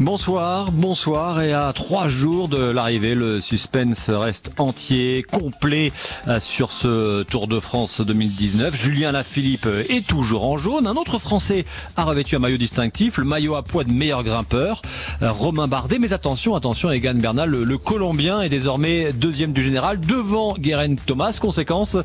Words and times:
Bonsoir, 0.00 0.70
bonsoir 0.70 1.42
et 1.42 1.52
à 1.52 1.72
trois 1.72 2.06
jours 2.06 2.46
de 2.46 2.70
l'arrivée, 2.70 3.16
le 3.16 3.40
suspense 3.40 4.10
reste 4.10 4.52
entier, 4.56 5.24
complet 5.28 5.90
euh, 6.28 6.38
sur 6.38 6.70
ce 6.70 7.24
Tour 7.24 7.48
de 7.48 7.58
France 7.58 8.00
2019. 8.00 8.76
Julien 8.76 9.10
Lafilippe 9.10 9.66
est 9.88 10.06
toujours 10.06 10.44
en 10.44 10.56
jaune. 10.56 10.86
Un 10.86 10.94
autre 10.94 11.18
Français 11.18 11.64
a 11.96 12.04
revêtu 12.04 12.36
un 12.36 12.38
maillot 12.38 12.58
distinctif, 12.58 13.16
le 13.18 13.24
maillot 13.24 13.56
à 13.56 13.64
poids 13.64 13.82
de 13.82 13.90
meilleur 13.92 14.22
grimpeur, 14.22 14.82
euh, 15.22 15.32
Romain 15.32 15.66
Bardet. 15.66 15.98
Mais 15.98 16.12
attention, 16.12 16.54
attention, 16.54 16.92
Egan 16.92 17.14
Bernal, 17.14 17.50
le, 17.50 17.78
Colombien 17.78 18.40
est 18.40 18.50
désormais 18.50 19.12
deuxième 19.12 19.52
du 19.52 19.62
général 19.64 19.98
devant 19.98 20.54
Guérin 20.54 20.94
Thomas. 20.94 21.36
Conséquence, 21.40 21.96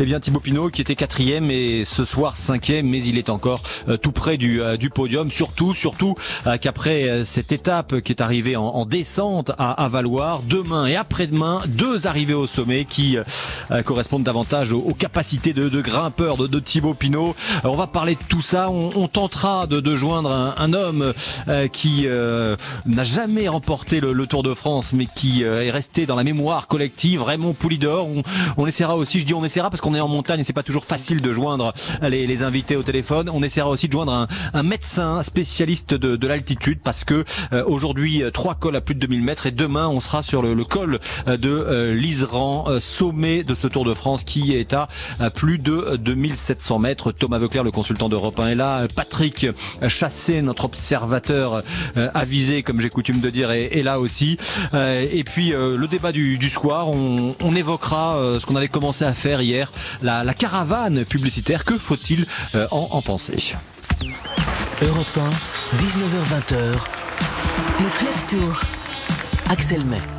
eh 0.00 0.04
bien 0.04 0.18
Thibaut 0.18 0.40
Pinot 0.40 0.70
qui 0.70 0.80
était 0.80 0.96
quatrième 0.96 1.52
et 1.52 1.84
ce 1.84 2.04
soir 2.04 2.36
cinquième, 2.36 2.88
mais 2.88 3.00
il 3.00 3.16
est 3.16 3.30
encore 3.30 3.62
euh, 3.88 3.96
tout 3.96 4.12
près 4.12 4.38
du, 4.38 4.60
du 4.76 4.90
podium. 4.90 5.30
Surtout, 5.30 5.72
surtout 5.72 6.16
qu'après 6.60 7.24
cette 7.28 7.52
étape 7.52 8.00
qui 8.00 8.12
est 8.12 8.22
arrivée 8.22 8.56
en, 8.56 8.86
descente 8.86 9.52
à, 9.58 9.88
Valoir. 9.88 10.40
Demain 10.42 10.86
et 10.86 10.96
après-demain, 10.96 11.60
deux 11.68 12.06
arrivées 12.06 12.34
au 12.34 12.46
sommet 12.46 12.84
qui 12.84 13.16
euh, 13.16 13.82
correspondent 13.82 14.24
davantage 14.24 14.72
aux, 14.72 14.94
capacités 14.94 15.52
de, 15.52 15.68
de 15.68 15.80
grimpeur 15.80 16.36
de, 16.36 16.58
Thibaut 16.58 16.94
Pinot. 16.94 17.34
on 17.64 17.76
va 17.76 17.86
parler 17.86 18.14
de 18.14 18.20
tout 18.28 18.40
ça. 18.40 18.70
On, 18.70 19.08
tentera 19.08 19.66
de, 19.66 19.96
joindre 19.96 20.54
un, 20.56 20.72
homme 20.72 21.12
euh, 21.48 21.68
qui 21.68 22.04
euh, 22.06 22.56
n'a 22.86 23.04
jamais 23.04 23.48
remporté 23.48 24.00
le, 24.00 24.26
Tour 24.26 24.42
de 24.42 24.52
France, 24.52 24.92
mais 24.92 25.06
qui 25.06 25.42
est 25.42 25.70
resté 25.70 26.04
dans 26.04 26.16
la 26.16 26.24
mémoire 26.24 26.66
collective. 26.66 27.22
Raymond 27.22 27.54
Poulidor. 27.54 28.08
On, 28.56 28.66
essaiera 28.66 28.96
aussi, 28.96 29.20
je 29.20 29.26
dis 29.26 29.32
on 29.32 29.44
essaiera 29.44 29.70
parce 29.70 29.80
qu'on 29.80 29.94
est 29.94 30.00
en 30.00 30.08
montagne 30.08 30.40
et 30.40 30.44
c'est 30.44 30.52
pas 30.52 30.62
toujours 30.62 30.84
facile 30.84 31.22
de 31.22 31.32
joindre 31.32 31.72
les, 32.02 32.42
invités 32.42 32.76
au 32.76 32.82
téléphone. 32.82 33.30
On 33.32 33.42
essaiera 33.42 33.70
aussi 33.70 33.86
de 33.86 33.92
joindre 33.92 34.28
un, 34.52 34.62
médecin 34.62 35.22
spécialiste 35.22 35.94
de 35.94 36.26
l'altitude 36.26 36.80
parce 36.82 37.04
que 37.04 37.17
euh, 37.52 37.64
aujourd'hui, 37.66 38.22
euh, 38.22 38.30
trois 38.30 38.54
cols 38.54 38.76
à 38.76 38.80
plus 38.80 38.94
de 38.94 39.00
2000 39.00 39.22
mètres 39.22 39.46
et 39.46 39.50
demain, 39.50 39.88
on 39.88 40.00
sera 40.00 40.22
sur 40.22 40.42
le, 40.42 40.64
col 40.64 40.98
euh, 41.26 41.36
de 41.36 41.92
l'Isran, 41.92 42.66
sommet 42.80 43.44
de 43.44 43.54
ce 43.54 43.66
Tour 43.66 43.84
de 43.84 43.94
France 43.94 44.24
qui 44.24 44.54
est 44.54 44.74
à 44.74 44.88
plus 45.34 45.58
de 45.58 45.96
2700 45.96 46.78
mètres. 46.78 47.12
Thomas 47.12 47.38
Veuclair, 47.38 47.64
le 47.64 47.70
consultant 47.70 48.08
d'Europe 48.08 48.38
1 48.38 48.48
est 48.48 48.54
là. 48.54 48.86
Patrick 48.94 49.46
Chassé, 49.86 50.42
notre 50.42 50.64
observateur 50.64 51.62
avisé, 52.14 52.62
comme 52.62 52.80
j'ai 52.80 52.88
coutume 52.88 53.20
de 53.20 53.30
dire, 53.30 53.50
est, 53.50 53.82
là 53.82 54.00
aussi. 54.00 54.38
Et 54.74 55.24
puis 55.24 55.50
le 55.50 55.86
débat 55.86 56.12
du, 56.12 56.50
soir, 56.50 56.88
on, 56.88 57.54
évoquera 57.54 58.38
ce 58.38 58.46
qu'on 58.46 58.56
avait 58.56 58.68
commencé 58.68 59.04
à 59.04 59.12
faire 59.12 59.40
hier, 59.40 59.72
la, 60.02 60.34
caravane 60.34 61.04
publicitaire. 61.04 61.64
Que 61.64 61.76
faut-il 61.76 62.26
en, 62.70 62.88
en 62.90 63.02
penser? 63.02 63.56
Europe 64.80 65.18
1, 65.18 65.76
19h20. 65.78 66.97
Le 67.80 67.88
Club 67.90 68.26
Tour. 68.28 68.60
Axel 69.50 69.84
May. 69.84 70.17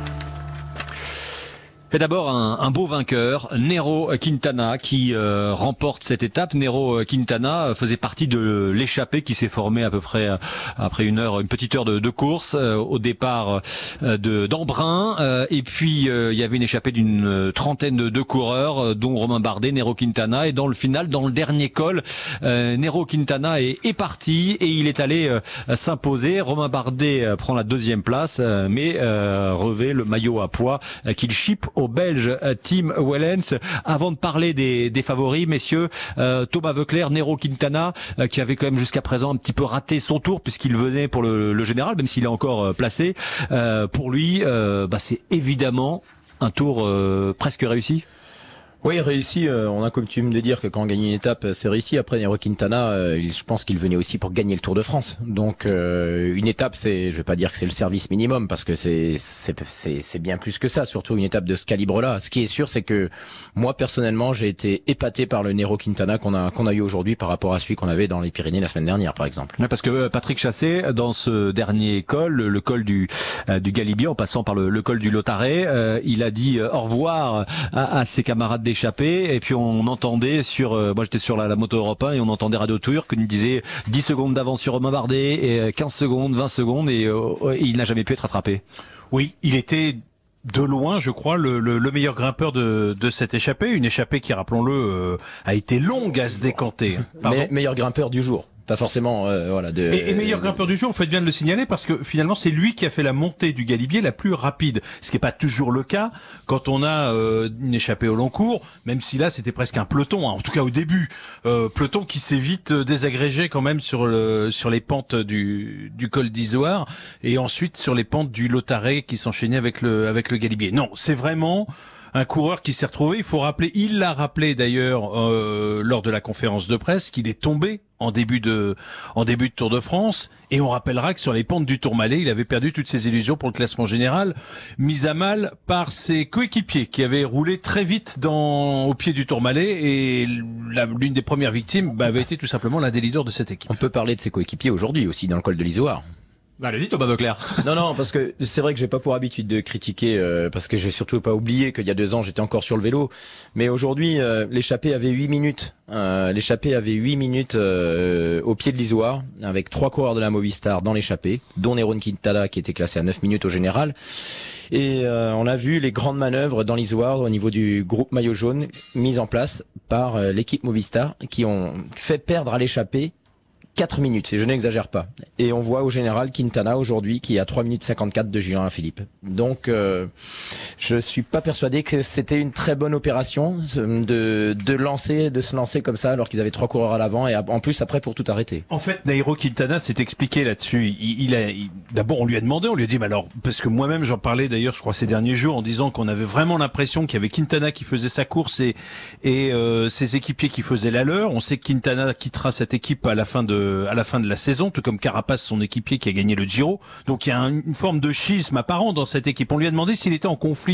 Et 1.92 1.98
d'abord 1.98 2.30
un, 2.30 2.58
un, 2.60 2.70
beau 2.70 2.86
vainqueur, 2.86 3.48
Nero 3.58 4.12
Quintana, 4.20 4.78
qui 4.78 5.12
euh, 5.12 5.52
remporte 5.52 6.04
cette 6.04 6.22
étape. 6.22 6.54
Nero 6.54 7.04
Quintana 7.04 7.74
faisait 7.74 7.96
partie 7.96 8.28
de 8.28 8.70
l'échappée 8.72 9.22
qui 9.22 9.34
s'est 9.34 9.48
formée 9.48 9.82
à 9.82 9.90
peu 9.90 9.98
près 9.98 10.28
euh, 10.28 10.36
après 10.76 11.04
une 11.04 11.18
heure, 11.18 11.40
une 11.40 11.48
petite 11.48 11.74
heure 11.74 11.84
de, 11.84 11.98
de 11.98 12.10
course 12.10 12.54
euh, 12.56 12.76
au 12.76 13.00
départ 13.00 13.62
de 14.02 14.46
d'Embrun. 14.46 15.16
et 15.50 15.62
puis 15.62 16.02
il 16.02 16.34
y 16.34 16.42
avait 16.44 16.56
une 16.56 16.62
échappée 16.62 16.92
d'une 16.92 17.50
trentaine 17.52 17.96
de, 17.96 18.08
de, 18.08 18.22
coureurs, 18.22 18.94
dont 18.94 19.16
Romain 19.16 19.40
Bardet, 19.40 19.72
Nero 19.72 19.94
Quintana. 19.94 20.46
Et 20.46 20.52
dans 20.52 20.68
le 20.68 20.74
final, 20.74 21.08
dans 21.08 21.26
le 21.26 21.32
dernier 21.32 21.70
col, 21.70 22.02
Nero 22.42 23.04
Quintana 23.04 23.60
est, 23.60 23.78
est, 23.84 23.92
parti 23.94 24.56
et 24.60 24.66
il 24.66 24.86
est 24.86 25.00
allé 25.00 25.28
s'imposer. 25.74 26.40
Romain 26.40 26.68
Bardet 26.68 27.34
prend 27.36 27.54
la 27.54 27.64
deuxième 27.64 28.02
place, 28.02 28.38
mais 28.38 28.96
revêt 29.00 29.92
le 29.92 30.04
maillot 30.04 30.40
à 30.40 30.48
poids 30.48 30.80
qu'il 31.16 31.32
chipe 31.32 31.66
au 31.80 31.88
Belge 31.88 32.30
euh, 32.42 32.54
Tim 32.60 32.92
Wellens. 32.96 33.58
Avant 33.84 34.12
de 34.12 34.16
parler 34.16 34.52
des, 34.54 35.02
favoris, 35.02 35.46
messieurs, 35.46 35.88
euh, 36.18 36.46
Thomas 36.46 36.72
Veuclair, 36.72 37.10
Nero 37.10 37.36
Quintana, 37.36 37.92
euh, 38.18 38.26
qui 38.26 38.40
avait 38.40 38.56
quand 38.56 38.66
même 38.66 38.78
jusqu'à 38.78 39.02
présent 39.02 39.32
un 39.32 39.36
petit 39.36 39.52
peu 39.52 39.64
raté 39.64 39.98
son 40.00 40.20
tour 40.20 40.40
puisqu'il 40.40 40.76
venait 40.76 41.08
pour 41.08 41.22
le, 41.22 41.64
général, 41.64 41.96
même 41.96 42.06
s'il 42.06 42.24
est 42.24 42.28
encore 42.28 42.74
placé. 42.74 43.14
pour 43.92 44.10
lui, 44.10 44.42
bah, 44.42 44.98
c'est 44.98 45.20
évidemment 45.30 46.02
un 46.40 46.50
tour 46.50 46.88
presque 47.38 47.62
réussi. 47.62 48.04
Oui, 48.82 48.98
réussi. 48.98 49.46
Euh, 49.46 49.68
on 49.68 49.84
a 49.84 49.90
comme 49.90 50.06
tu 50.06 50.22
me 50.22 50.32
de 50.32 50.40
dire 50.40 50.58
que 50.58 50.66
quand 50.66 50.80
on 50.80 50.86
gagne 50.86 51.02
une 51.04 51.12
étape, 51.12 51.48
c'est 51.52 51.68
réussi. 51.68 51.98
Après, 51.98 52.18
Nero 52.18 52.38
Quintana, 52.38 52.88
euh, 52.92 53.20
je 53.30 53.44
pense 53.44 53.66
qu'il 53.66 53.76
venait 53.78 53.96
aussi 53.96 54.16
pour 54.16 54.32
gagner 54.32 54.54
le 54.54 54.60
Tour 54.60 54.74
de 54.74 54.80
France. 54.80 55.18
Donc, 55.20 55.66
euh, 55.66 56.34
une 56.34 56.46
étape, 56.46 56.74
c'est, 56.74 57.10
je 57.10 57.16
vais 57.16 57.22
pas 57.22 57.36
dire 57.36 57.52
que 57.52 57.58
c'est 57.58 57.66
le 57.66 57.72
service 57.72 58.08
minimum 58.10 58.48
parce 58.48 58.64
que 58.64 58.74
c'est 58.74 59.16
c'est 59.18 60.18
bien 60.18 60.38
plus 60.38 60.58
que 60.58 60.68
ça. 60.68 60.86
Surtout 60.86 61.18
une 61.18 61.24
étape 61.24 61.44
de 61.44 61.56
ce 61.56 61.66
calibre-là. 61.66 62.20
Ce 62.20 62.30
qui 62.30 62.42
est 62.42 62.46
sûr, 62.46 62.70
c'est 62.70 62.80
que 62.80 63.10
moi 63.54 63.76
personnellement, 63.76 64.32
j'ai 64.32 64.48
été 64.48 64.82
épaté 64.86 65.26
par 65.26 65.42
le 65.42 65.52
Nero 65.52 65.76
Quintana 65.76 66.16
qu'on 66.16 66.32
a 66.32 66.50
qu'on 66.50 66.66
a 66.66 66.72
eu 66.72 66.80
aujourd'hui 66.80 67.16
par 67.16 67.28
rapport 67.28 67.52
à 67.52 67.58
celui 67.58 67.76
qu'on 67.76 67.88
avait 67.88 68.08
dans 68.08 68.22
les 68.22 68.30
Pyrénées 68.30 68.60
la 68.60 68.68
semaine 68.68 68.86
dernière, 68.86 69.12
par 69.12 69.26
exemple. 69.26 69.56
parce 69.68 69.82
que 69.82 70.08
Patrick 70.08 70.38
Chassé, 70.38 70.82
dans 70.94 71.12
ce 71.12 71.50
dernier 71.50 72.02
col, 72.02 72.32
le 72.32 72.60
col 72.62 72.84
du 72.84 73.08
du 73.60 73.72
Galibier, 73.72 74.06
en 74.06 74.14
passant 74.14 74.42
par 74.42 74.54
le, 74.54 74.80
col 74.80 75.00
du 75.00 75.10
Lotaré, 75.10 75.66
il 76.02 76.22
a 76.22 76.30
dit 76.30 76.62
au 76.62 76.80
revoir 76.80 77.44
à, 77.72 77.98
à 77.98 78.04
ses 78.06 78.22
camarades 78.22 78.69
échappé 78.70 79.34
et 79.34 79.40
puis 79.40 79.54
on 79.54 79.86
entendait 79.86 80.42
sur 80.42 80.72
euh, 80.72 80.94
moi 80.94 81.04
j'étais 81.04 81.18
sur 81.18 81.36
la, 81.36 81.54
moto 81.56 81.76
Europe 81.76 82.02
1 82.02 82.12
et 82.12 82.20
on 82.20 82.28
entendait 82.28 82.56
Radio 82.56 82.78
Tour 82.78 83.06
qui 83.06 83.16
nous 83.16 83.26
disait 83.26 83.62
10 83.88 84.02
secondes 84.02 84.34
d'avance 84.34 84.60
sur 84.60 84.74
Romain 84.74 84.90
Bardet 84.90 85.34
et 85.34 85.72
15 85.72 85.86
euh, 85.86 85.96
secondes, 85.96 86.36
20 86.36 86.48
secondes 86.48 86.88
euh, 86.88 87.52
et, 87.52 87.60
il 87.60 87.76
n'a 87.76 87.84
jamais 87.84 88.04
pu 88.04 88.12
être 88.12 88.20
rattrapé. 88.20 88.62
Oui, 89.12 89.34
il 89.42 89.54
était 89.54 89.96
de 90.44 90.62
loin, 90.62 90.98
je 90.98 91.10
crois, 91.10 91.36
le, 91.36 91.60
meilleur 91.90 92.14
grimpeur 92.14 92.52
de, 92.52 92.96
de 92.98 93.10
cette 93.10 93.34
échappée. 93.34 93.70
Une 93.70 93.84
échappée 93.84 94.20
qui, 94.20 94.32
rappelons-le, 94.32 95.18
a 95.44 95.54
été 95.54 95.78
longue 95.78 96.18
à 96.18 96.28
se 96.28 96.40
décanter. 96.40 96.98
meilleur 97.50 97.74
grimpeur 97.74 98.08
du 98.08 98.22
jour 98.22 98.46
pas 98.66 98.76
forcément 98.76 99.26
euh, 99.26 99.50
voilà 99.50 99.72
de 99.72 99.82
et, 99.82 100.14
meilleur 100.14 100.40
grimpeur 100.40 100.66
du 100.66 100.76
jour 100.76 100.90
on 100.90 100.92
fait 100.92 101.06
bien 101.06 101.20
de 101.20 101.26
le 101.26 101.32
signaler 101.32 101.66
parce 101.66 101.86
que 101.86 102.02
finalement 102.02 102.34
c'est 102.34 102.50
lui 102.50 102.74
qui 102.74 102.86
a 102.86 102.90
fait 102.90 103.02
la 103.02 103.12
montée 103.12 103.52
du 103.52 103.64
Galibier 103.64 104.00
la 104.00 104.12
plus 104.12 104.32
rapide. 104.32 104.80
Ce 105.00 105.10
qui 105.10 105.16
n'est 105.16 105.20
pas 105.20 105.32
toujours 105.32 105.72
le 105.72 105.82
cas 105.82 106.10
quand 106.46 106.68
on 106.68 106.82
a 106.82 107.12
euh, 107.12 107.48
une 107.60 107.74
échappée 107.74 108.08
au 108.08 108.14
long 108.14 108.28
cours 108.28 108.60
même 108.84 109.00
si 109.00 109.18
là 109.18 109.30
c'était 109.30 109.52
presque 109.52 109.76
un 109.76 109.84
peloton 109.84 110.28
hein, 110.28 110.32
en 110.32 110.40
tout 110.40 110.52
cas 110.52 110.62
au 110.62 110.70
début. 110.70 111.08
Euh, 111.46 111.68
peloton 111.68 112.04
qui 112.04 112.18
s'est 112.18 112.36
vite 112.36 112.72
désagrégé 112.72 113.48
quand 113.48 113.62
même 113.62 113.80
sur 113.80 114.06
le 114.06 114.50
sur 114.50 114.70
les 114.70 114.80
pentes 114.80 115.14
du 115.14 115.92
du 115.94 116.08
col 116.08 116.30
d'Isoire 116.30 116.86
et 117.22 117.38
ensuite 117.38 117.76
sur 117.76 117.94
les 117.94 118.04
pentes 118.04 118.30
du 118.30 118.48
Lotaré 118.48 119.02
qui 119.02 119.16
s'enchaînait 119.16 119.56
avec 119.56 119.82
le 119.82 120.08
avec 120.08 120.30
le 120.30 120.36
Galibier. 120.36 120.72
Non 120.72 120.90
c'est 120.94 121.14
vraiment 121.14 121.66
un 122.14 122.24
coureur 122.24 122.62
qui 122.62 122.72
s'est 122.72 122.86
retrouvé. 122.86 123.18
Il 123.18 123.24
faut 123.24 123.38
rappeler, 123.38 123.70
il 123.74 123.98
l'a 123.98 124.12
rappelé 124.12 124.54
d'ailleurs 124.54 125.18
euh, 125.18 125.82
lors 125.84 126.02
de 126.02 126.10
la 126.10 126.20
conférence 126.20 126.68
de 126.68 126.76
presse, 126.76 127.10
qu'il 127.10 127.28
est 127.28 127.40
tombé 127.40 127.80
en 128.00 128.10
début 128.10 128.40
de 128.40 128.74
en 129.14 129.24
début 129.24 129.50
de 129.50 129.54
Tour 129.54 129.70
de 129.70 129.80
France. 129.80 130.30
Et 130.50 130.60
on 130.60 130.68
rappellera 130.68 131.14
que 131.14 131.20
sur 131.20 131.32
les 131.32 131.44
pentes 131.44 131.66
du 131.66 131.78
Tourmalet, 131.78 132.20
il 132.20 132.28
avait 132.28 132.44
perdu 132.44 132.72
toutes 132.72 132.88
ses 132.88 133.06
illusions 133.06 133.36
pour 133.36 133.48
le 133.48 133.52
classement 133.52 133.86
général, 133.86 134.34
mis 134.78 135.06
à 135.06 135.14
mal 135.14 135.52
par 135.66 135.92
ses 135.92 136.26
coéquipiers 136.26 136.86
qui 136.86 137.04
avaient 137.04 137.24
roulé 137.24 137.58
très 137.58 137.84
vite 137.84 138.18
dans 138.18 138.86
au 138.86 138.94
pied 138.94 139.12
du 139.12 139.26
Tourmalet. 139.26 139.78
Et 139.82 140.26
l'une 140.26 141.14
des 141.14 141.22
premières 141.22 141.52
victimes 141.52 141.94
bah, 141.94 142.06
avait 142.06 142.22
été 142.22 142.36
tout 142.36 142.46
simplement 142.46 142.80
l'un 142.80 142.90
des 142.90 143.00
leaders 143.00 143.24
de 143.24 143.30
cette 143.30 143.50
équipe. 143.50 143.70
On 143.70 143.74
peut 143.74 143.90
parler 143.90 144.16
de 144.16 144.20
ses 144.20 144.30
coéquipiers 144.30 144.70
aujourd'hui 144.70 145.06
aussi 145.06 145.28
dans 145.28 145.36
le 145.36 145.42
col 145.42 145.56
de 145.56 145.64
l'Isoire. 145.64 146.02
Bah, 146.60 146.68
allez-y 146.68 146.88
Thomas 146.88 147.06
Veuclair. 147.06 147.38
non 147.64 147.74
non 147.74 147.94
parce 147.94 148.12
que 148.12 148.34
c'est 148.40 148.60
vrai 148.60 148.74
que 148.74 148.80
j'ai 148.80 148.86
pas 148.86 148.98
pour 148.98 149.14
habitude 149.14 149.46
de 149.46 149.60
critiquer 149.60 150.18
euh, 150.18 150.50
parce 150.50 150.68
que 150.68 150.76
j'ai 150.76 150.90
surtout 150.90 151.18
pas 151.22 151.32
oublié 151.32 151.72
qu'il 151.72 151.86
y 151.86 151.90
a 151.90 151.94
deux 151.94 152.12
ans 152.12 152.22
j'étais 152.22 152.42
encore 152.42 152.64
sur 152.64 152.76
le 152.76 152.82
vélo. 152.82 153.08
Mais 153.54 153.70
aujourd'hui 153.70 154.20
euh, 154.20 154.46
l'échappée 154.50 154.92
avait 154.92 155.08
huit 155.08 155.28
minutes. 155.28 155.74
Euh, 155.90 156.32
l'échappée 156.32 156.74
avait 156.74 156.92
huit 156.92 157.16
minutes 157.16 157.54
euh, 157.54 158.42
au 158.42 158.54
pied 158.56 158.72
de 158.72 158.76
l'isoire 158.76 159.22
avec 159.42 159.70
trois 159.70 159.88
coureurs 159.88 160.14
de 160.14 160.20
la 160.20 160.28
Movistar 160.28 160.82
dans 160.82 160.92
l'échappée 160.92 161.40
dont 161.56 161.76
Neron 161.76 161.98
Quintana 161.98 162.46
qui 162.48 162.58
était 162.58 162.74
classé 162.74 162.98
à 162.98 163.02
9 163.02 163.22
minutes 163.22 163.46
au 163.46 163.48
général. 163.48 163.94
Et 164.70 165.02
on 165.04 165.48
a 165.48 165.56
vu 165.56 165.80
les 165.80 165.90
grandes 165.90 166.18
manœuvres 166.18 166.62
dans 166.62 166.76
l'isoire 166.76 167.22
au 167.22 167.28
niveau 167.28 167.50
du 167.50 167.82
groupe 167.82 168.12
maillot 168.12 168.34
jaune 168.34 168.68
mises 168.94 169.18
en 169.18 169.26
place 169.26 169.64
par 169.88 170.20
l'équipe 170.20 170.62
Movistar 170.62 171.16
qui 171.28 171.44
ont 171.44 171.74
fait 171.92 172.18
perdre 172.18 172.54
à 172.54 172.58
l'échappée 172.58 173.10
4 173.80 174.02
minutes, 174.02 174.34
et 174.34 174.36
je 174.36 174.44
n'exagère 174.44 174.88
pas. 174.88 175.06
Et 175.38 175.54
on 175.54 175.62
voit 175.62 175.84
au 175.84 175.88
général 175.88 176.32
Quintana 176.32 176.76
aujourd'hui 176.76 177.22
qui 177.22 177.38
a 177.38 177.46
3 177.46 177.62
minutes 177.62 177.82
54 177.82 178.30
de 178.30 178.38
Julien 178.38 178.68
Philippe. 178.68 179.00
Donc 179.22 179.68
euh, 179.68 180.06
je 180.80 180.96
suis 180.96 181.20
pas 181.20 181.42
persuadé 181.42 181.82
que 181.82 182.00
c'était 182.00 182.38
une 182.38 182.52
très 182.52 182.74
bonne 182.74 182.94
opération 182.94 183.58
de, 183.76 184.56
de 184.64 184.72
lancer, 184.72 185.28
de 185.28 185.40
se 185.42 185.54
lancer 185.54 185.82
comme 185.82 185.98
ça 185.98 186.10
alors 186.10 186.30
qu'ils 186.30 186.40
avaient 186.40 186.50
trois 186.50 186.68
coureurs 186.68 186.92
à 186.92 186.98
l'avant 186.98 187.28
et 187.28 187.36
en 187.36 187.60
plus 187.60 187.82
après 187.82 188.00
pour 188.00 188.14
tout 188.14 188.24
arrêter. 188.28 188.64
En 188.70 188.78
fait, 188.78 189.04
Nairo 189.04 189.34
Quintana 189.34 189.78
s'est 189.78 189.96
expliqué 189.98 190.42
là-dessus. 190.42 190.94
Il, 190.98 191.34
a 191.34 191.48
d'abord 191.92 192.20
on 192.22 192.24
lui 192.24 192.34
a 192.36 192.40
demandé, 192.40 192.66
on 192.68 192.74
lui 192.74 192.84
a 192.84 192.86
dit 192.86 192.98
mais 192.98 193.06
alors 193.06 193.28
parce 193.42 193.60
que 193.60 193.68
moi-même 193.68 194.04
j'en 194.04 194.16
parlais 194.16 194.48
d'ailleurs 194.48 194.72
je 194.72 194.80
crois 194.80 194.94
ces 194.94 195.06
derniers 195.06 195.34
jours 195.34 195.54
en 195.54 195.62
disant 195.62 195.90
qu'on 195.90 196.08
avait 196.08 196.24
vraiment 196.24 196.56
l'impression 196.56 197.04
qu'il 197.04 197.16
y 197.16 197.18
avait 197.18 197.28
Quintana 197.28 197.72
qui 197.72 197.84
faisait 197.84 198.08
sa 198.08 198.24
course 198.24 198.60
et 198.60 198.74
et 199.22 199.52
euh, 199.52 199.90
ses 199.90 200.16
équipiers 200.16 200.48
qui 200.48 200.62
faisaient 200.62 200.90
la 200.90 201.04
leur. 201.04 201.32
On 201.32 201.40
sait 201.40 201.58
que 201.58 201.66
Quintana 201.66 202.14
quittera 202.14 202.52
cette 202.52 202.72
équipe 202.72 203.06
à 203.06 203.14
la 203.14 203.26
fin 203.26 203.42
de 203.42 203.86
à 203.90 203.94
la 203.94 204.04
fin 204.04 204.18
de 204.18 204.26
la 204.26 204.36
saison, 204.36 204.70
tout 204.70 204.80
comme 204.80 204.98
Carapace, 204.98 205.42
son 205.42 205.60
équipier 205.60 205.98
qui 205.98 206.08
a 206.08 206.12
gagné 206.12 206.34
le 206.34 206.44
Giro. 206.44 206.80
Donc 207.06 207.26
il 207.26 207.30
y 207.30 207.32
a 207.32 207.38
une 207.38 207.74
forme 207.74 208.00
de 208.00 208.12
schisme 208.12 208.56
apparent 208.56 208.94
dans 208.94 209.04
cette 209.04 209.26
équipe. 209.26 209.52
On 209.52 209.58
lui 209.58 209.66
a 209.66 209.70
demandé 209.70 209.94
s'il 209.94 210.14
était 210.14 210.26
en 210.26 210.36
conflit. 210.36 210.69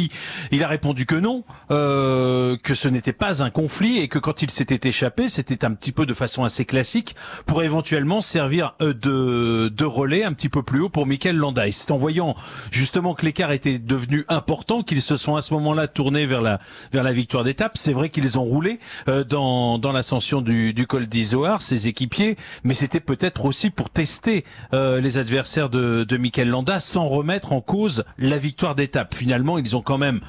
Il 0.52 0.62
a 0.62 0.69
répondu 0.69 1.06
que 1.06 1.16
non, 1.16 1.44
euh, 1.70 2.56
que 2.62 2.75
ce 2.75 2.88
n'était 2.88 3.12
pas 3.12 3.43
un 3.43 3.50
conflit 3.50 3.98
et 3.98 4.08
que 4.08 4.19
quand 4.19 4.43
il 4.43 4.50
s'était 4.50 4.88
échappé, 4.88 5.28
c'était 5.28 5.64
un 5.64 5.72
petit 5.72 5.93
peu 5.93 6.06
de 6.06 6.14
façon 6.14 6.44
assez 6.44 6.64
classique 6.64 7.16
pour 7.46 7.62
éventuellement 7.62 8.20
servir 8.20 8.75
euh, 8.81 8.93
de, 8.94 9.69
de 9.69 9.84
relais 9.84 10.25
un 10.25 10.32
petit 10.32 10.48
peu 10.48 10.62
plus 10.62 10.81
haut 10.81 10.88
pour 10.88 11.06
Michael 11.06 11.37
Landa. 11.37 11.66
Et 11.66 11.72
c'est 11.72 11.90
en 11.90 11.96
voyant 11.96 12.34
justement 12.70 13.14
que 13.14 13.25
l'écart 13.25 13.52
était 13.52 13.78
devenu 13.78 14.25
important 14.28 14.82
qu'ils 14.82 15.02
se 15.02 15.16
sont 15.16 15.37
à 15.37 15.43
ce 15.43 15.54
moment-là 15.54 15.88
tournés 15.88 16.26
vers 16.26 16.43
la 16.43 16.58
vers 16.93 17.02
la 17.02 17.12
victoire 17.12 17.44
d'étape. 17.44 17.76
C'est 17.76 17.93
vrai 17.93 18.08
qu'ils 18.08 18.38
ont 18.38 18.44
roulé 18.44 18.78
euh, 19.08 19.25
dans 19.25 19.78
dans 19.78 19.93
l'ascension 19.93 20.40
du, 20.40 20.72
du 20.72 20.87
col 20.87 21.06
d'Izoard, 21.06 21.62
ses 21.62 21.88
équipiers, 21.88 22.37
mais 22.64 22.75
c'était 22.75 23.00
peut-être 23.00 23.44
aussi 23.44 23.70
pour 23.70 23.90
tester 23.90 24.44
euh, 24.72 25.00
les 25.00 25.19
adversaires 25.19 25.70
de, 25.70 26.04
de 26.04 26.16
Michael 26.16 26.48
Landa 26.48 26.81
sans 26.81 27.06
remettre 27.06 27.52
en 27.52 27.60
cause 27.60 28.04
la 28.19 28.38
victoire 28.38 28.75
d'étape. 28.75 29.14
Finalement, 29.14 29.58
ils 29.58 29.76
ont 29.76 29.82
quand 29.86 29.98
même 29.98 30.20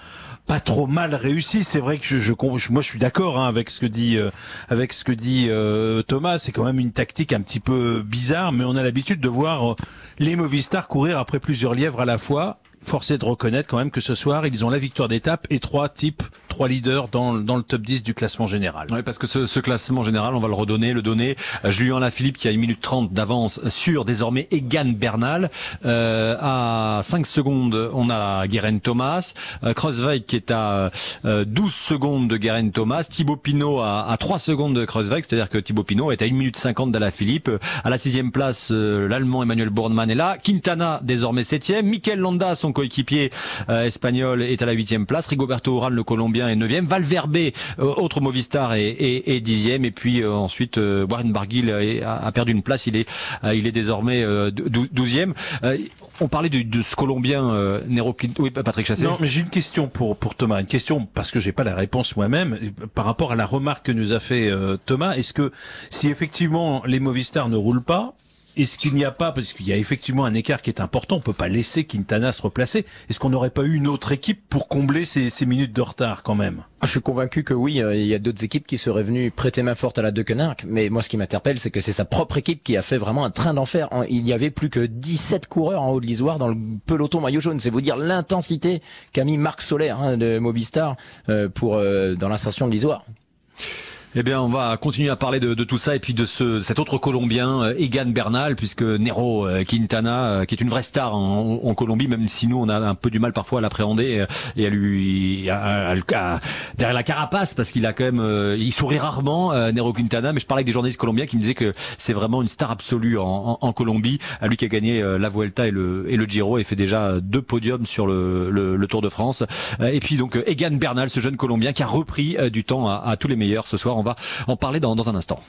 pas 0.48 0.62
trop 0.62 0.88
mal 0.88 1.14
réussi. 1.14 1.64
C'est 1.64 1.80
vrai 1.80 1.98
que 1.98 2.06
je, 2.06 2.34
moi 2.72 2.82
je 2.82 2.88
suis 2.88 3.00
d'accord 3.00 3.38
hein, 3.38 3.48
avec 3.48 3.70
ce 3.70 3.82
que 3.82 3.86
dit 3.86 4.18
euh, 4.18 4.32
avec 4.70 4.94
ce 4.94 5.04
que 5.04 5.12
dit 5.12 5.48
euh, 5.50 6.02
Thomas. 6.02 6.40
C'est 6.40 6.54
quand 6.54 6.64
même 6.64 6.80
une 6.80 6.94
tactique 6.94 7.34
un 7.34 7.42
petit 7.42 7.60
peu 7.60 8.02
bizarre, 8.04 8.54
mais 8.54 8.64
on 8.64 8.76
a 8.76 8.84
l'habitude 8.84 9.20
de 9.20 9.30
voir 9.30 9.72
euh, 9.72 9.76
les 10.20 10.36
Movistar 10.36 10.88
courir 10.88 11.20
après 11.20 11.40
plusieurs 11.40 11.76
lièvres 11.76 12.00
à 12.00 12.06
la 12.06 12.18
fois. 12.18 12.60
Forcé 12.84 13.18
de 13.18 13.26
reconnaître 13.26 13.68
quand 13.68 13.78
même 13.78 13.92
que 13.92 14.02
ce 14.02 14.16
soir 14.16 14.46
ils 14.46 14.66
ont 14.66 14.70
la 14.70 14.80
victoire 14.80 15.08
d'étape 15.08 15.48
et 15.50 15.60
trois 15.60 15.90
types 15.90 16.24
trois 16.58 16.68
leaders 16.68 17.08
dans, 17.10 17.36
dans 17.36 17.56
le 17.56 17.62
top 17.62 17.84
10 17.84 18.02
du 18.02 18.16
classement 18.16 18.48
général. 18.48 18.88
Oui, 18.90 19.04
parce 19.04 19.20
que 19.20 19.28
ce, 19.28 19.46
ce, 19.46 19.60
classement 19.60 20.02
général, 20.02 20.34
on 20.34 20.40
va 20.40 20.48
le 20.48 20.56
redonner, 20.56 20.92
le 20.92 21.04
donner 21.04 21.36
Julien 21.66 22.00
Lafilippe 22.00 22.36
qui 22.36 22.48
a 22.48 22.52
une 22.52 22.60
minute 22.60 22.82
30 22.82 23.14
d'avance 23.14 23.60
sur 23.70 24.06
désormais 24.06 24.48
Egan 24.50 24.94
Bernal. 24.96 25.52
Euh, 25.86 26.36
à 26.42 27.02
5 27.04 27.28
secondes, 27.28 27.92
on 27.94 28.10
a 28.10 28.48
Guérin 28.48 28.80
Thomas. 28.80 29.34
Euh, 29.64 29.74
Kreuzweig 29.74 30.26
qui 30.26 30.36
est 30.36 30.50
à 30.50 30.90
euh, 31.26 31.46
12 31.46 31.72
secondes 31.72 32.28
de 32.28 32.38
Guérin 32.38 32.70
Thomas. 32.70 33.04
Thibaut 33.04 33.36
Pinot 33.36 33.80
à, 33.80 34.10
à 34.10 34.18
3 34.18 34.40
secondes 34.40 34.74
de 34.74 34.84
Kreuzweig, 34.84 35.24
c'est-à-dire 35.28 35.50
que 35.50 35.60
Thibaut 35.60 35.84
Pinot 35.84 36.12
est 36.12 36.24
à 36.24 36.26
1 36.26 36.32
minute 36.32 36.58
50 36.58 36.92
d'Alaphilippe. 36.92 37.52
À 37.84 37.92
la 37.92 38.00
sixième 38.00 38.32
place, 38.32 38.70
euh, 38.72 39.08
l'Allemand 39.08 39.44
Emmanuel 39.44 39.70
Bornmann 39.70 40.10
est 40.10 40.16
là. 40.16 40.38
Quintana 40.44 41.02
désormais 41.04 41.44
septième. 41.44 41.86
Mikel 41.86 42.20
Landa, 42.20 42.56
son 42.56 42.72
coéquipier 42.78 43.32
euh, 43.70 43.86
espagnol, 43.86 44.44
est 44.44 44.62
à 44.62 44.68
la 44.68 44.74
huitième 44.74 45.08
place. 45.08 45.26
Rigoberto 45.26 45.76
Urán, 45.76 45.94
le 45.94 46.04
Colombien, 46.04 46.48
est 46.48 46.56
9e. 46.56 46.86
Valverde, 46.86 47.36
euh, 47.38 47.52
autre 47.80 48.22
Movistar, 48.22 48.76
est, 48.76 49.44
10e. 49.44 49.84
Et 49.84 49.90
puis 49.90 50.22
euh, 50.22 50.32
ensuite, 50.32 50.78
Warren 50.78 51.32
Barguil 51.32 51.72
a, 52.06 52.32
perdu 52.32 52.52
une 52.52 52.62
place. 52.62 52.86
Il 52.86 52.96
est, 52.96 53.10
il 53.52 53.66
est 53.66 53.72
désormais 53.72 54.24
12e. 54.24 55.34
Euh, 55.64 55.78
on 56.20 56.28
parlait 56.28 56.50
de, 56.50 56.62
de 56.62 56.84
ce 56.84 56.96
Colombien 56.96 57.82
Nero 57.88 58.16
Oui, 58.38 58.52
Patrick 58.52 58.86
Chassé. 58.86 59.04
Non, 59.04 59.18
mais 59.20 59.28
j'ai 59.28 59.42
une 59.42 59.50
question 59.50 59.88
pour, 59.88 60.16
pour 60.18 60.36
Thomas. 60.36 60.60
Une 60.60 60.68
question 60.68 61.08
parce 61.14 61.32
que 61.32 61.40
j'ai 61.40 61.52
pas 61.52 61.64
la 61.64 61.74
réponse 61.74 62.16
moi-même. 62.16 62.60
Par 62.94 63.06
rapport 63.06 63.32
à 63.32 63.36
la 63.36 63.46
remarque 63.46 63.88
que 63.88 63.92
nous 63.92 64.14
a 64.14 64.20
fait 64.20 64.52
Thomas, 64.86 65.16
est-ce 65.16 65.34
que 65.34 65.52
si 65.90 66.10
effectivement 66.10 66.84
les 66.86 67.00
Movistar 67.00 67.50
ne 67.50 67.56
roulent 67.56 67.84
pas, 67.84 68.14
est-ce 68.58 68.78
qu'il 68.78 68.94
n'y 68.94 69.06
a 69.06 69.12
pas, 69.12 69.32
parce 69.32 69.54
qu'il 69.54 69.68
y 69.68 69.74
a 69.74 69.78
effectivement 69.78 70.26
un 70.26 70.34
écart 70.34 70.62
qui 70.62 70.70
est 70.70 70.82
important, 70.82 71.18
on 71.18 71.22
peut 71.22 71.34
pas 71.34 71.48
laisser 71.48 71.84
Quintana 71.84 72.32
se 72.32 72.42
replacer. 72.42 72.86
Est-ce 73.10 73.20
qu'on 73.20 73.30
n'aurait 73.30 73.50
pas 73.50 73.64
eu 73.64 73.76
une 73.76 73.88
autre 73.88 74.12
équipe 74.12 74.42
pour 74.50 74.68
combler 74.68 75.06
ces, 75.06 75.30
ces 75.30 75.46
minutes 75.46 75.74
de 75.74 75.82
retard 75.82 76.24
quand 76.24 76.36
même? 76.36 76.64
Je 76.84 76.90
suis 76.90 77.02
convaincu 77.02 77.44
que 77.44 77.56
oui, 77.56 77.82
euh, 77.82 77.96
il 77.96 78.06
y 78.06 78.14
a 78.14 78.20
d'autres 78.20 78.44
équipes 78.44 78.68
qui 78.68 78.78
seraient 78.78 79.02
venues 79.02 79.32
prêter 79.32 79.64
main 79.64 79.74
forte 79.74 79.98
à 79.98 80.04
la 80.04 80.12
Deceuninck. 80.12 80.64
Mais 80.68 80.90
moi, 80.90 81.02
ce 81.02 81.10
qui 81.10 81.18
m'interpelle, 81.18 81.60
c'est 81.60 81.72
que 81.72 81.82
c'est 81.82 81.94
sa 81.94 82.06
propre 82.06 82.38
équipe 82.38 82.64
qui 82.64 82.78
a 82.78 82.84
fait 82.84 82.98
vraiment 82.98 83.26
un 83.26 83.32
train 83.32 83.54
d'enfer. 83.56 83.90
Il 84.10 84.28
y 84.28 84.34
avait 84.34 84.52
plus 84.52 84.70
que 84.70 84.86
17 84.86 85.48
coureurs 85.48 85.82
en 85.82 85.92
haut 85.92 86.00
de 86.00 86.06
l'Isoire 86.06 86.38
dans 86.38 86.48
le 86.48 86.56
peloton 86.86 87.20
maillot 87.20 87.40
jaune. 87.40 87.60
C'est 87.60 87.72
vous 87.72 87.82
dire 87.82 87.98
l'intensité 87.98 88.82
qu'a 89.12 89.24
mis 89.24 89.38
Marc 89.38 89.62
Solaire 89.62 90.00
hein, 90.00 90.18
de 90.18 90.38
Movistar 90.38 90.98
euh, 91.30 91.50
pour 91.50 91.76
euh, 91.76 92.14
dans 92.14 92.30
l'ascension 92.30 92.68
de 92.68 92.72
l'Isoire. 92.72 93.06
Eh 94.20 94.24
bien, 94.24 94.42
on 94.42 94.48
va 94.50 94.78
continuer 94.78 95.12
à 95.12 95.16
parler 95.16 95.40
de, 95.40 95.54
de, 95.54 95.64
tout 95.64 95.78
ça 95.78 95.96
et 95.96 96.00
puis 96.00 96.16
de 96.16 96.26
ce, 96.26 96.60
cet 96.60 96.80
autre 96.80 96.98
Colombien, 96.98 97.62
euh, 97.62 97.74
Egan 97.78 98.08
Bernal, 98.08 98.56
puisque 98.56 98.82
Nero 98.82 99.46
euh, 99.46 99.64
Quintana, 99.64 100.24
euh, 100.24 100.46
qui 100.46 100.56
est 100.56 100.60
une 100.60 100.70
vraie 100.70 100.82
star 100.82 101.16
en, 101.16 101.60
en, 101.64 101.74
Colombie, 101.76 102.08
même 102.08 102.28
si 102.28 102.48
nous 102.48 102.58
on 102.58 102.68
a 102.68 102.80
un 102.80 102.96
peu 102.96 103.12
du 103.12 103.20
mal 103.20 103.32
parfois 103.32 103.60
à 103.60 103.62
l'appréhender 103.62 104.26
et 104.56 104.66
à 104.66 104.70
lui 104.72 105.48
à, 105.52 105.92
à, 105.92 105.94
à, 105.94 106.40
derrière 106.80 106.96
la 106.96 107.04
carapace, 107.04 107.54
parce 107.54 107.70
qu'il 107.70 107.86
a 107.86 107.94
quand 107.94 108.12
même, 108.12 108.56
il 108.58 108.72
sourit 108.72 108.98
rarement, 108.98 109.54
Nero 109.72 109.94
Quintana. 109.94 110.34
Mais 110.34 110.40
je 110.40 110.48
parlais 110.48 110.62
avec 110.62 110.66
des 110.66 110.72
journalistes 110.72 111.00
colombiens 111.00 111.28
qui 111.28 111.36
me 111.36 111.42
disaient 111.42 111.54
que 111.54 111.72
c'est 112.00 112.14
vraiment 112.14 112.42
une 112.42 112.48
star 112.48 112.72
absolue 112.72 113.20
en, 113.20 113.60
en, 113.62 113.72
Colombie, 113.72 114.18
à 114.42 114.48
lui 114.48 114.58
qui 114.58 114.66
a 114.66 114.68
gagné 114.68 115.00
la 115.00 115.30
Vuelta 115.30 115.68
et 115.68 115.72
le, 115.72 116.08
et 116.10 116.18
le 116.18 116.26
Giro 116.26 116.58
et 116.58 116.64
fait 116.64 116.76
déjà 116.76 117.22
deux 117.22 117.44
podiums 117.44 117.86
sur 117.86 118.08
le, 118.08 118.50
le, 118.50 118.78
le 118.78 118.88
Tour 118.88 119.04
de 119.04 119.10
France. 119.10 119.44
Et 119.80 120.00
puis 120.00 120.18
donc 120.18 120.40
Egan 120.48 120.72
Bernal, 120.72 121.12
ce 121.12 121.20
jeune 121.20 121.38
Colombien 121.38 121.72
qui 121.72 121.84
a 121.84 121.88
repris 121.88 122.36
du 122.52 122.64
temps 122.64 122.90
à, 122.90 123.16
tous 123.16 123.28
les 123.28 123.36
meilleurs 123.36 123.68
ce 123.68 123.78
soir. 123.78 124.07
Va 124.08 124.16
en 124.48 124.58
parler 124.58 124.80
dans 124.80 125.10
un 125.10 125.16
instant. 125.16 125.40